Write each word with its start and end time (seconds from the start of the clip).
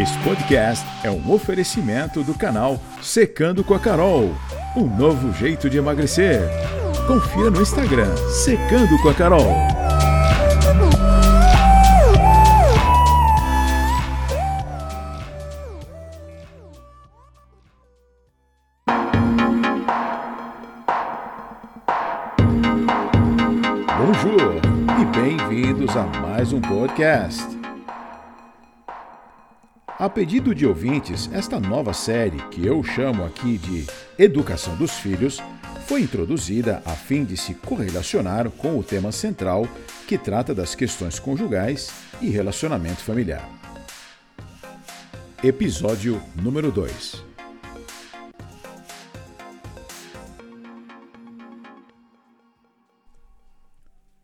Esse 0.00 0.16
podcast 0.18 0.86
é 1.02 1.10
um 1.10 1.28
oferecimento 1.32 2.22
do 2.22 2.32
canal 2.32 2.78
Secando 3.02 3.64
com 3.64 3.74
a 3.74 3.80
Carol 3.80 4.32
um 4.76 4.86
novo 4.86 5.32
jeito 5.32 5.68
de 5.68 5.78
emagrecer. 5.78 6.40
Confira 7.08 7.50
no 7.50 7.60
Instagram 7.60 8.14
Secando 8.28 8.96
com 9.02 9.08
a 9.08 9.14
Carol. 9.14 9.56
Bonjour 23.98 24.60
e 25.00 25.04
bem-vindos 25.06 25.96
a 25.96 26.04
mais 26.04 26.52
um 26.52 26.60
podcast. 26.60 27.57
A 29.98 30.08
pedido 30.08 30.54
de 30.54 30.64
ouvintes, 30.64 31.28
esta 31.32 31.58
nova 31.58 31.92
série, 31.92 32.38
que 32.50 32.64
eu 32.64 32.84
chamo 32.84 33.24
aqui 33.24 33.58
de 33.58 33.84
Educação 34.16 34.76
dos 34.76 34.92
Filhos, 34.92 35.40
foi 35.88 36.02
introduzida 36.02 36.80
a 36.84 36.92
fim 36.92 37.24
de 37.24 37.36
se 37.36 37.52
correlacionar 37.52 38.48
com 38.48 38.78
o 38.78 38.84
tema 38.84 39.10
central 39.10 39.66
que 40.06 40.16
trata 40.16 40.54
das 40.54 40.76
questões 40.76 41.18
conjugais 41.18 41.90
e 42.20 42.28
relacionamento 42.28 43.00
familiar. 43.00 43.44
Episódio 45.42 46.22
número 46.40 46.70
2 46.70 47.24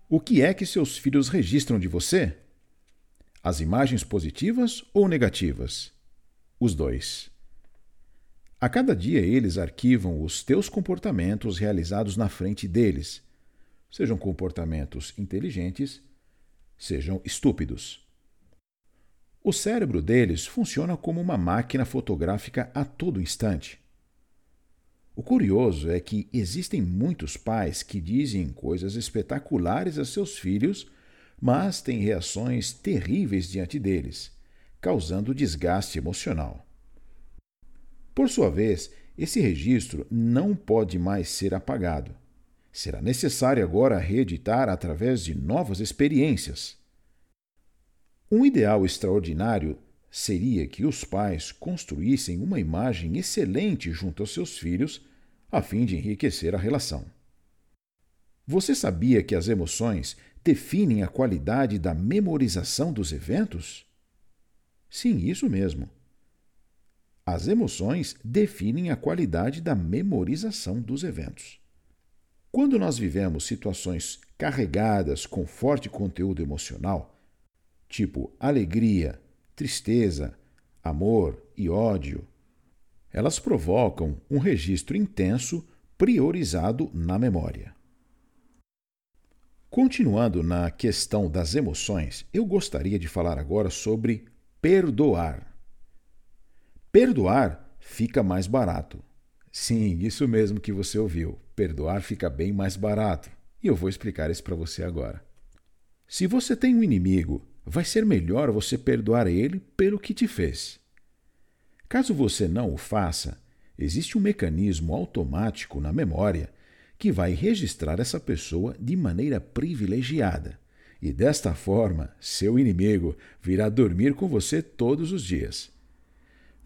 O 0.08 0.20
que 0.20 0.40
é 0.40 0.54
que 0.54 0.64
seus 0.64 0.96
filhos 0.96 1.28
registram 1.28 1.80
de 1.80 1.88
você? 1.88 2.43
As 3.46 3.60
imagens 3.60 4.02
positivas 4.02 4.82
ou 4.94 5.06
negativas? 5.06 5.92
Os 6.58 6.74
dois. 6.74 7.30
A 8.58 8.70
cada 8.70 8.96
dia 8.96 9.20
eles 9.20 9.58
arquivam 9.58 10.22
os 10.22 10.42
teus 10.42 10.70
comportamentos 10.70 11.58
realizados 11.58 12.16
na 12.16 12.30
frente 12.30 12.66
deles, 12.66 13.22
sejam 13.92 14.16
comportamentos 14.16 15.12
inteligentes, 15.18 16.00
sejam 16.78 17.20
estúpidos. 17.22 18.02
O 19.42 19.52
cérebro 19.52 20.00
deles 20.00 20.46
funciona 20.46 20.96
como 20.96 21.20
uma 21.20 21.36
máquina 21.36 21.84
fotográfica 21.84 22.70
a 22.74 22.82
todo 22.82 23.20
instante. 23.20 23.78
O 25.14 25.22
curioso 25.22 25.90
é 25.90 26.00
que 26.00 26.30
existem 26.32 26.80
muitos 26.80 27.36
pais 27.36 27.82
que 27.82 28.00
dizem 28.00 28.48
coisas 28.48 28.94
espetaculares 28.94 29.98
a 29.98 30.04
seus 30.06 30.38
filhos, 30.38 30.90
mas 31.40 31.80
têm 31.80 32.00
reações 32.00 32.72
terríveis 32.72 33.48
diante 33.48 33.78
deles, 33.78 34.32
causando 34.80 35.34
desgaste 35.34 35.98
emocional. 35.98 36.66
Por 38.14 38.28
sua 38.28 38.50
vez, 38.50 38.90
esse 39.16 39.40
registro 39.40 40.06
não 40.10 40.54
pode 40.54 40.98
mais 40.98 41.28
ser 41.28 41.54
apagado. 41.54 42.14
Será 42.72 43.00
necessário 43.00 43.62
agora 43.62 43.98
reeditar 43.98 44.68
através 44.68 45.24
de 45.24 45.34
novas 45.34 45.80
experiências. 45.80 46.76
Um 48.30 48.44
ideal 48.44 48.84
extraordinário 48.84 49.78
seria 50.10 50.66
que 50.66 50.84
os 50.84 51.04
pais 51.04 51.52
construíssem 51.52 52.40
uma 52.40 52.58
imagem 52.58 53.16
excelente 53.16 53.92
junto 53.92 54.22
aos 54.22 54.32
seus 54.32 54.58
filhos, 54.58 55.04
a 55.50 55.62
fim 55.62 55.84
de 55.84 55.96
enriquecer 55.96 56.54
a 56.54 56.58
relação. 56.58 57.04
Você 58.46 58.74
sabia 58.74 59.22
que 59.22 59.34
as 59.34 59.48
emoções 59.48 60.16
definem 60.44 61.02
a 61.02 61.08
qualidade 61.08 61.78
da 61.78 61.94
memorização 61.94 62.92
dos 62.92 63.12
eventos? 63.12 63.86
Sim, 64.90 65.16
isso 65.16 65.48
mesmo. 65.48 65.88
As 67.24 67.48
emoções 67.48 68.14
definem 68.22 68.90
a 68.90 68.96
qualidade 68.96 69.62
da 69.62 69.74
memorização 69.74 70.80
dos 70.80 71.02
eventos. 71.02 71.58
Quando 72.52 72.78
nós 72.78 72.98
vivemos 72.98 73.46
situações 73.46 74.20
carregadas 74.36 75.24
com 75.24 75.46
forte 75.46 75.88
conteúdo 75.88 76.42
emocional, 76.42 77.18
tipo 77.88 78.30
alegria, 78.38 79.18
tristeza, 79.56 80.38
amor 80.82 81.42
e 81.56 81.70
ódio, 81.70 82.22
elas 83.10 83.38
provocam 83.38 84.20
um 84.30 84.38
registro 84.38 84.96
intenso 84.96 85.66
priorizado 85.96 86.90
na 86.92 87.18
memória. 87.18 87.73
Continuando 89.74 90.40
na 90.40 90.70
questão 90.70 91.28
das 91.28 91.56
emoções, 91.56 92.24
eu 92.32 92.46
gostaria 92.46 92.96
de 92.96 93.08
falar 93.08 93.40
agora 93.40 93.70
sobre 93.70 94.26
perdoar. 94.62 95.52
Perdoar 96.92 97.76
fica 97.80 98.22
mais 98.22 98.46
barato. 98.46 99.02
Sim, 99.50 99.98
isso 99.98 100.28
mesmo 100.28 100.60
que 100.60 100.72
você 100.72 100.96
ouviu. 100.96 101.40
Perdoar 101.56 102.02
fica 102.02 102.30
bem 102.30 102.52
mais 102.52 102.76
barato. 102.76 103.28
E 103.60 103.66
eu 103.66 103.74
vou 103.74 103.88
explicar 103.88 104.30
isso 104.30 104.44
para 104.44 104.54
você 104.54 104.84
agora. 104.84 105.20
Se 106.06 106.28
você 106.28 106.54
tem 106.54 106.76
um 106.76 106.84
inimigo 106.84 107.44
vai 107.66 107.84
ser 107.84 108.06
melhor 108.06 108.52
você 108.52 108.78
perdoar 108.78 109.26
ele 109.26 109.58
pelo 109.76 109.98
que 109.98 110.14
te 110.14 110.28
fez. 110.28 110.78
Caso 111.88 112.14
você 112.14 112.46
não 112.46 112.72
o 112.72 112.76
faça, 112.76 113.42
existe 113.76 114.16
um 114.16 114.20
mecanismo 114.20 114.94
automático 114.94 115.80
na 115.80 115.92
memória 115.92 116.53
que 116.98 117.12
vai 117.12 117.32
registrar 117.32 118.00
essa 118.00 118.18
pessoa 118.20 118.76
de 118.80 118.96
maneira 118.96 119.40
privilegiada. 119.40 120.58
E 121.00 121.12
desta 121.12 121.54
forma, 121.54 122.14
seu 122.20 122.58
inimigo 122.58 123.16
virá 123.42 123.68
dormir 123.68 124.14
com 124.14 124.26
você 124.26 124.62
todos 124.62 125.12
os 125.12 125.22
dias. 125.22 125.70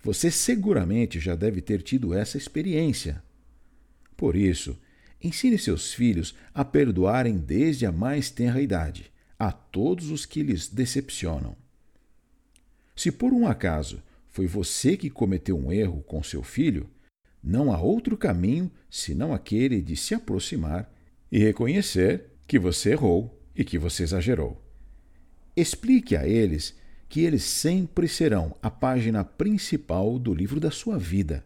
Você 0.02 0.30
seguramente 0.30 1.18
já 1.18 1.34
deve 1.34 1.60
ter 1.60 1.82
tido 1.82 2.14
essa 2.14 2.38
experiência. 2.38 3.22
Por 4.16 4.36
isso, 4.36 4.78
ensine 5.22 5.58
seus 5.58 5.92
filhos 5.92 6.34
a 6.54 6.64
perdoarem 6.64 7.36
desde 7.36 7.84
a 7.84 7.90
mais 7.90 8.30
tenra 8.30 8.60
idade 8.62 9.10
a 9.38 9.52
todos 9.52 10.10
os 10.10 10.26
que 10.26 10.42
lhes 10.42 10.68
decepcionam. 10.68 11.56
Se 12.94 13.12
por 13.12 13.32
um 13.32 13.46
acaso 13.46 14.02
foi 14.28 14.46
você 14.46 14.96
que 14.96 15.08
cometeu 15.08 15.56
um 15.56 15.72
erro 15.72 16.02
com 16.02 16.22
seu 16.22 16.42
filho, 16.42 16.88
não 17.42 17.72
há 17.72 17.80
outro 17.80 18.16
caminho 18.16 18.70
senão 18.90 19.32
aquele 19.32 19.80
de 19.80 19.96
se 19.96 20.14
aproximar 20.14 20.92
e 21.30 21.38
reconhecer 21.38 22.26
que 22.46 22.58
você 22.58 22.90
errou 22.90 23.38
e 23.54 23.64
que 23.64 23.78
você 23.78 24.02
exagerou. 24.02 24.62
Explique 25.56 26.16
a 26.16 26.26
eles 26.26 26.76
que 27.08 27.20
eles 27.20 27.42
sempre 27.42 28.06
serão 28.06 28.54
a 28.62 28.70
página 28.70 29.24
principal 29.24 30.18
do 30.18 30.34
livro 30.34 30.60
da 30.60 30.70
sua 30.70 30.98
vida. 30.98 31.44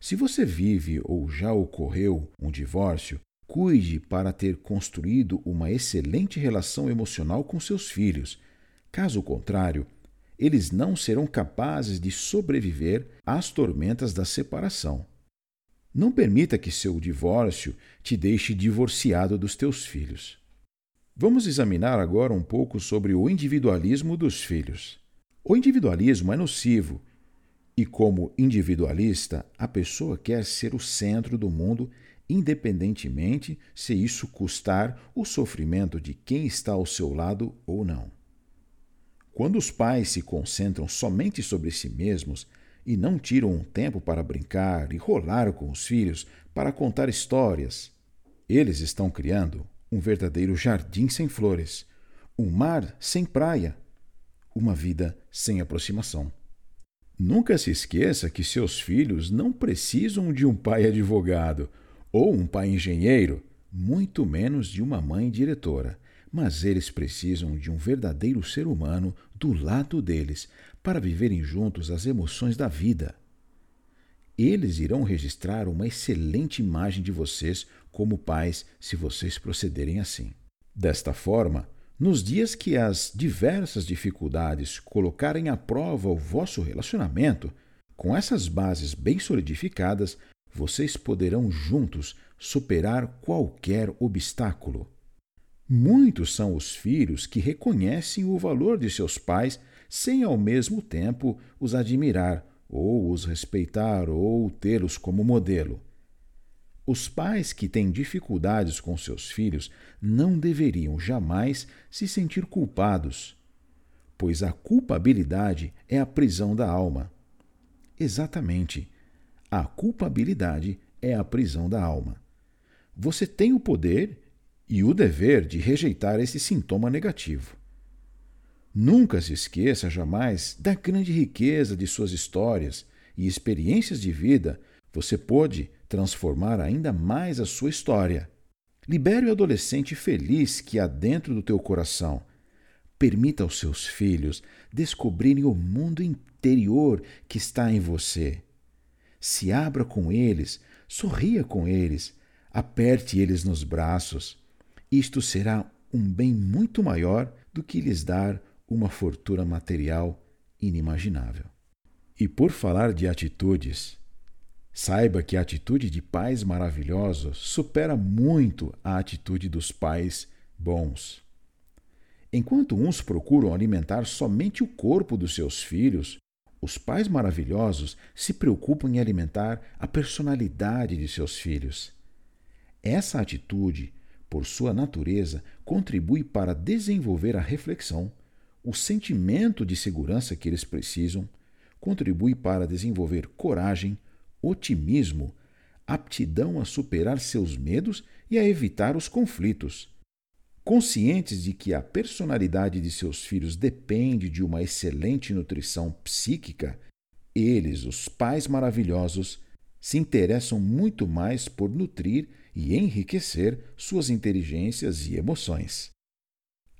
Se 0.00 0.16
você 0.16 0.44
vive 0.44 1.00
ou 1.04 1.30
já 1.30 1.52
ocorreu 1.52 2.28
um 2.40 2.50
divórcio, 2.50 3.20
Cuide 3.52 4.00
para 4.00 4.32
ter 4.32 4.56
construído 4.56 5.42
uma 5.44 5.70
excelente 5.70 6.40
relação 6.40 6.88
emocional 6.88 7.44
com 7.44 7.60
seus 7.60 7.90
filhos. 7.90 8.40
Caso 8.90 9.22
contrário, 9.22 9.86
eles 10.38 10.70
não 10.70 10.96
serão 10.96 11.26
capazes 11.26 12.00
de 12.00 12.10
sobreviver 12.10 13.06
às 13.24 13.50
tormentas 13.50 14.12
da 14.12 14.24
separação. 14.24 15.06
Não 15.94 16.10
permita 16.10 16.56
que 16.56 16.70
seu 16.70 16.98
divórcio 16.98 17.76
te 18.02 18.16
deixe 18.16 18.54
divorciado 18.54 19.36
dos 19.36 19.54
teus 19.54 19.84
filhos. 19.84 20.38
Vamos 21.14 21.46
examinar 21.46 21.98
agora 21.98 22.32
um 22.32 22.42
pouco 22.42 22.80
sobre 22.80 23.14
o 23.14 23.28
individualismo 23.28 24.16
dos 24.16 24.42
filhos. 24.42 24.98
O 25.44 25.56
individualismo 25.56 26.32
é 26.32 26.36
nocivo 26.36 27.00
e, 27.76 27.84
como 27.84 28.32
individualista, 28.38 29.44
a 29.58 29.68
pessoa 29.68 30.16
quer 30.16 30.44
ser 30.44 30.74
o 30.74 30.80
centro 30.80 31.36
do 31.36 31.50
mundo 31.50 31.90
independentemente 32.32 33.58
se 33.74 33.92
isso 33.92 34.26
custar 34.26 34.98
o 35.14 35.24
sofrimento 35.24 36.00
de 36.00 36.14
quem 36.14 36.46
está 36.46 36.72
ao 36.72 36.86
seu 36.86 37.12
lado 37.12 37.54
ou 37.66 37.84
não. 37.84 38.10
Quando 39.34 39.56
os 39.56 39.70
pais 39.70 40.10
se 40.10 40.22
concentram 40.22 40.86
somente 40.86 41.42
sobre 41.42 41.70
si 41.70 41.88
mesmos 41.88 42.46
e 42.84 42.96
não 42.96 43.18
tiram 43.18 43.50
um 43.50 43.64
tempo 43.64 44.00
para 44.00 44.22
brincar 44.22 44.92
e 44.92 44.96
rolar 44.96 45.52
com 45.52 45.70
os 45.70 45.86
filhos, 45.86 46.26
para 46.52 46.72
contar 46.72 47.08
histórias, 47.08 47.90
eles 48.48 48.80
estão 48.80 49.10
criando 49.10 49.66
um 49.90 49.98
verdadeiro 49.98 50.54
jardim 50.54 51.08
sem 51.08 51.28
flores, 51.28 51.86
um 52.38 52.50
mar 52.50 52.96
sem 53.00 53.24
praia, 53.24 53.76
uma 54.54 54.74
vida 54.74 55.16
sem 55.30 55.60
aproximação. 55.60 56.30
Nunca 57.18 57.56
se 57.56 57.70
esqueça 57.70 58.28
que 58.28 58.42
seus 58.42 58.80
filhos 58.80 59.30
não 59.30 59.52
precisam 59.52 60.32
de 60.32 60.44
um 60.44 60.54
pai 60.54 60.86
advogado 60.86 61.70
ou 62.10 62.34
um 62.34 62.46
pai 62.46 62.68
engenheiro, 62.68 63.42
muito 63.72 64.26
menos 64.26 64.66
de 64.66 64.82
uma 64.82 65.00
mãe 65.00 65.30
diretora. 65.30 65.98
Mas 66.32 66.64
eles 66.64 66.90
precisam 66.90 67.56
de 67.56 67.70
um 67.70 67.76
verdadeiro 67.76 68.42
ser 68.42 68.66
humano 68.66 69.14
do 69.34 69.52
lado 69.52 70.00
deles 70.00 70.48
para 70.82 70.98
viverem 70.98 71.44
juntos 71.44 71.90
as 71.90 72.06
emoções 72.06 72.56
da 72.56 72.66
vida. 72.66 73.14
Eles 74.38 74.78
irão 74.78 75.02
registrar 75.02 75.68
uma 75.68 75.86
excelente 75.86 76.62
imagem 76.62 77.02
de 77.02 77.12
vocês 77.12 77.66
como 77.92 78.16
pais 78.16 78.64
se 78.80 78.96
vocês 78.96 79.36
procederem 79.36 80.00
assim. 80.00 80.32
Desta 80.74 81.12
forma, 81.12 81.68
Nos 82.02 82.20
dias 82.20 82.56
que 82.56 82.76
as 82.76 83.12
diversas 83.14 83.86
dificuldades 83.86 84.80
colocarem 84.80 85.48
à 85.48 85.56
prova 85.56 86.08
o 86.08 86.16
vosso 86.16 86.60
relacionamento, 86.60 87.52
com 87.96 88.16
essas 88.16 88.48
bases 88.48 88.92
bem 88.92 89.20
solidificadas, 89.20 90.18
vocês 90.52 90.96
poderão 90.96 91.48
juntos 91.48 92.16
superar 92.36 93.06
qualquer 93.20 93.94
obstáculo. 94.00 94.90
Muitos 95.74 96.34
são 96.34 96.54
os 96.54 96.76
filhos 96.76 97.24
que 97.26 97.40
reconhecem 97.40 98.26
o 98.26 98.36
valor 98.36 98.76
de 98.76 98.90
seus 98.90 99.16
pais 99.16 99.58
sem 99.88 100.22
ao 100.22 100.36
mesmo 100.36 100.82
tempo 100.82 101.38
os 101.58 101.74
admirar, 101.74 102.46
ou 102.68 103.10
os 103.10 103.24
respeitar, 103.24 104.10
ou 104.10 104.50
tê-los 104.50 104.98
como 104.98 105.24
modelo. 105.24 105.80
Os 106.86 107.08
pais 107.08 107.54
que 107.54 107.70
têm 107.70 107.90
dificuldades 107.90 108.80
com 108.80 108.98
seus 108.98 109.30
filhos 109.30 109.70
não 109.98 110.38
deveriam 110.38 111.00
jamais 111.00 111.66
se 111.90 112.06
sentir 112.06 112.44
culpados, 112.44 113.34
pois 114.18 114.42
a 114.42 114.52
culpabilidade 114.52 115.72
é 115.88 115.98
a 115.98 116.04
prisão 116.04 116.54
da 116.54 116.68
alma. 116.68 117.10
Exatamente. 117.98 118.90
A 119.50 119.64
culpabilidade 119.64 120.78
é 121.00 121.14
a 121.14 121.24
prisão 121.24 121.66
da 121.66 121.82
alma. 121.82 122.20
Você 122.94 123.26
tem 123.26 123.54
o 123.54 123.58
poder 123.58 124.21
e 124.74 124.82
o 124.82 124.94
dever 124.94 125.44
de 125.44 125.58
rejeitar 125.58 126.18
esse 126.18 126.40
sintoma 126.40 126.88
negativo. 126.88 127.54
Nunca 128.74 129.20
se 129.20 129.34
esqueça 129.34 129.90
jamais 129.90 130.56
da 130.58 130.72
grande 130.72 131.12
riqueza 131.12 131.76
de 131.76 131.86
suas 131.86 132.10
histórias 132.10 132.86
e 133.14 133.26
experiências 133.26 134.00
de 134.00 134.10
vida. 134.10 134.58
Você 134.90 135.18
pode 135.18 135.68
transformar 135.90 136.58
ainda 136.58 136.90
mais 136.90 137.38
a 137.38 137.44
sua 137.44 137.68
história. 137.68 138.30
Libere 138.88 139.26
o 139.26 139.32
adolescente 139.32 139.94
feliz 139.94 140.62
que 140.62 140.78
há 140.78 140.86
dentro 140.86 141.34
do 141.34 141.42
teu 141.42 141.58
coração. 141.58 142.22
Permita 142.98 143.42
aos 143.42 143.58
seus 143.58 143.86
filhos 143.86 144.42
descobrirem 144.72 145.44
o 145.44 145.54
mundo 145.54 146.02
interior 146.02 147.02
que 147.28 147.36
está 147.36 147.70
em 147.70 147.78
você. 147.78 148.42
Se 149.20 149.52
abra 149.52 149.84
com 149.84 150.10
eles, 150.10 150.62
sorria 150.88 151.44
com 151.44 151.68
eles, 151.68 152.16
aperte 152.50 153.20
eles 153.20 153.44
nos 153.44 153.64
braços. 153.64 154.40
Isto 154.92 155.20
será 155.20 155.68
um 155.92 156.12
bem 156.12 156.32
muito 156.32 156.82
maior 156.82 157.32
do 157.52 157.64
que 157.64 157.80
lhes 157.80 158.04
dar 158.04 158.40
uma 158.68 158.88
fortuna 158.88 159.44
material 159.44 160.22
inimaginável. 160.60 161.46
E 162.20 162.28
por 162.28 162.52
falar 162.52 162.92
de 162.92 163.08
atitudes, 163.08 163.98
Saiba 164.74 165.22
que 165.22 165.36
a 165.36 165.42
atitude 165.42 165.90
de 165.90 166.00
pais 166.00 166.42
maravilhosos 166.42 167.36
supera 167.36 167.94
muito 167.94 168.72
a 168.82 168.96
atitude 168.96 169.46
dos 169.48 169.70
pais 169.70 170.26
bons. 170.58 171.22
Enquanto 172.32 172.74
uns 172.74 173.02
procuram 173.02 173.52
alimentar 173.52 174.06
somente 174.06 174.62
o 174.62 174.66
corpo 174.66 175.14
dos 175.14 175.34
seus 175.34 175.62
filhos, 175.62 176.16
os 176.58 176.78
pais 176.78 177.06
maravilhosos 177.06 177.98
se 178.14 178.32
preocupam 178.32 178.88
em 178.88 178.98
alimentar 178.98 179.60
a 179.78 179.86
personalidade 179.86 180.96
de 180.96 181.06
seus 181.06 181.36
filhos. 181.36 181.92
Essa 182.82 183.20
atitude, 183.20 183.92
por 184.32 184.46
sua 184.46 184.72
natureza, 184.72 185.44
contribui 185.62 186.24
para 186.24 186.54
desenvolver 186.54 187.36
a 187.36 187.40
reflexão, 187.40 188.10
o 188.64 188.72
sentimento 188.72 189.62
de 189.66 189.76
segurança 189.76 190.34
que 190.34 190.48
eles 190.48 190.64
precisam, 190.64 191.28
contribui 191.78 192.34
para 192.34 192.66
desenvolver 192.66 193.26
coragem, 193.36 193.98
otimismo, 194.40 195.34
aptidão 195.86 196.58
a 196.58 196.64
superar 196.64 197.20
seus 197.20 197.58
medos 197.58 198.02
e 198.30 198.38
a 198.38 198.48
evitar 198.48 198.96
os 198.96 199.06
conflitos. 199.06 199.92
Conscientes 200.64 201.42
de 201.42 201.52
que 201.52 201.74
a 201.74 201.82
personalidade 201.82 202.80
de 202.80 202.90
seus 202.90 203.22
filhos 203.22 203.54
depende 203.54 204.30
de 204.30 204.42
uma 204.42 204.62
excelente 204.62 205.34
nutrição 205.34 205.94
psíquica, 206.02 206.80
eles, 207.34 207.84
os 207.84 208.08
pais 208.08 208.48
maravilhosos, 208.48 209.42
se 209.78 209.98
interessam 209.98 210.58
muito 210.58 211.06
mais 211.06 211.48
por 211.48 211.68
nutrir 211.68 212.28
e 212.54 212.76
enriquecer 212.76 213.58
suas 213.76 214.10
inteligências 214.10 215.06
e 215.06 215.16
emoções. 215.16 215.90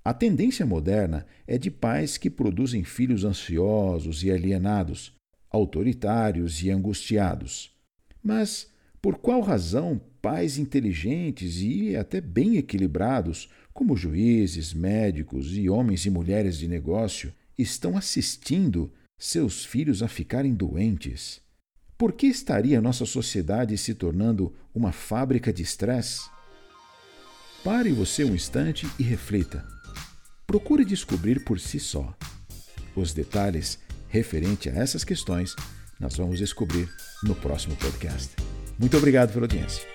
A 0.04 0.12
tendência 0.12 0.66
moderna 0.66 1.26
é 1.46 1.56
de 1.56 1.70
pais 1.70 2.18
que 2.18 2.28
produzem 2.28 2.82
filhos 2.82 3.24
ansiosos 3.24 4.24
e 4.24 4.30
alienados, 4.30 5.14
autoritários 5.48 6.62
e 6.62 6.70
angustiados. 6.70 7.72
Mas 8.22 8.72
por 9.00 9.18
qual 9.18 9.40
razão 9.40 10.00
pais 10.20 10.58
inteligentes 10.58 11.60
e 11.60 11.96
até 11.96 12.20
bem 12.20 12.56
equilibrados, 12.56 13.48
como 13.72 13.96
juízes, 13.96 14.72
médicos 14.72 15.56
e 15.56 15.68
homens 15.68 16.06
e 16.06 16.10
mulheres 16.10 16.56
de 16.58 16.68
negócio, 16.68 17.32
estão 17.58 17.96
assistindo 17.96 18.92
seus 19.18 19.64
filhos 19.64 20.02
a 20.02 20.08
ficarem 20.08 20.54
doentes? 20.54 21.40
Por 22.02 22.10
que 22.10 22.26
estaria 22.26 22.80
nossa 22.80 23.06
sociedade 23.06 23.78
se 23.78 23.94
tornando 23.94 24.52
uma 24.74 24.90
fábrica 24.90 25.52
de 25.52 25.62
estresse? 25.62 26.28
Pare 27.62 27.92
você 27.92 28.24
um 28.24 28.34
instante 28.34 28.88
e 28.98 29.04
reflita. 29.04 29.64
Procure 30.44 30.84
descobrir 30.84 31.44
por 31.44 31.60
si 31.60 31.78
só. 31.78 32.12
Os 32.96 33.14
detalhes 33.14 33.78
referente 34.08 34.68
a 34.68 34.72
essas 34.72 35.04
questões, 35.04 35.54
nós 36.00 36.16
vamos 36.16 36.40
descobrir 36.40 36.88
no 37.22 37.36
próximo 37.36 37.76
podcast. 37.76 38.34
Muito 38.76 38.96
obrigado 38.96 39.32
pela 39.32 39.44
audiência. 39.44 39.91